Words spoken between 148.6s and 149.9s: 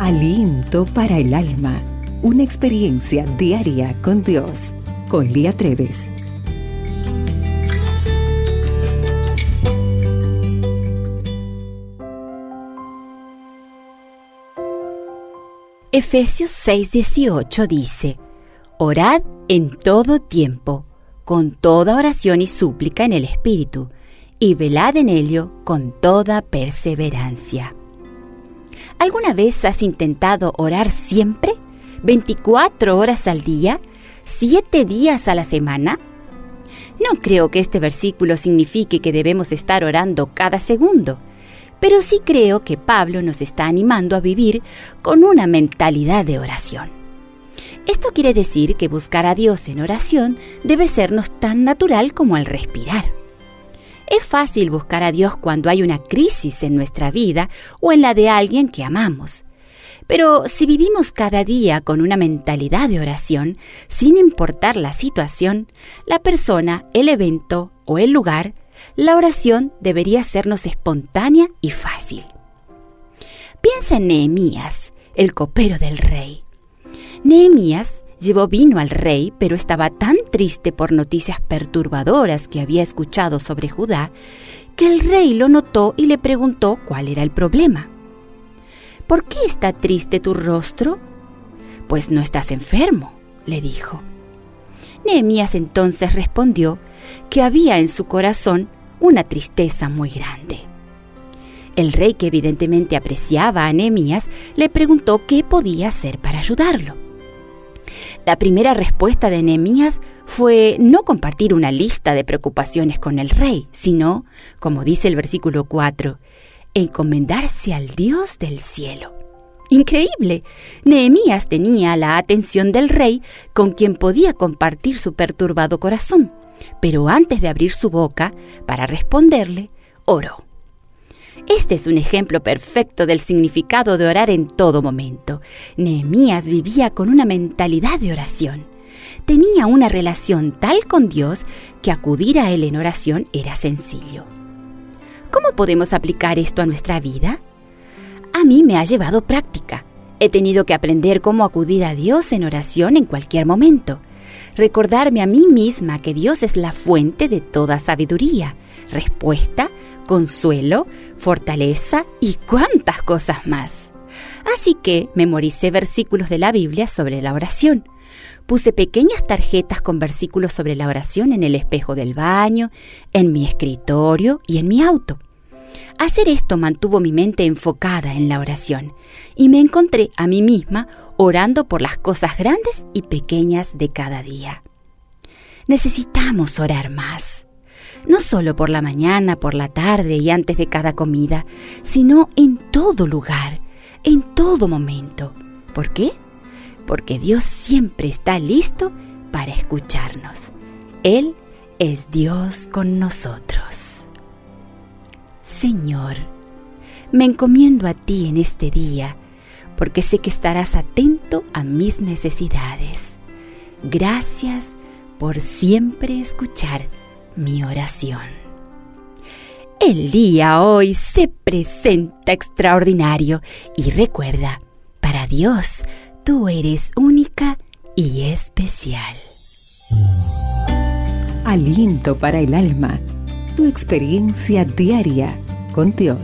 me ha llevado práctica.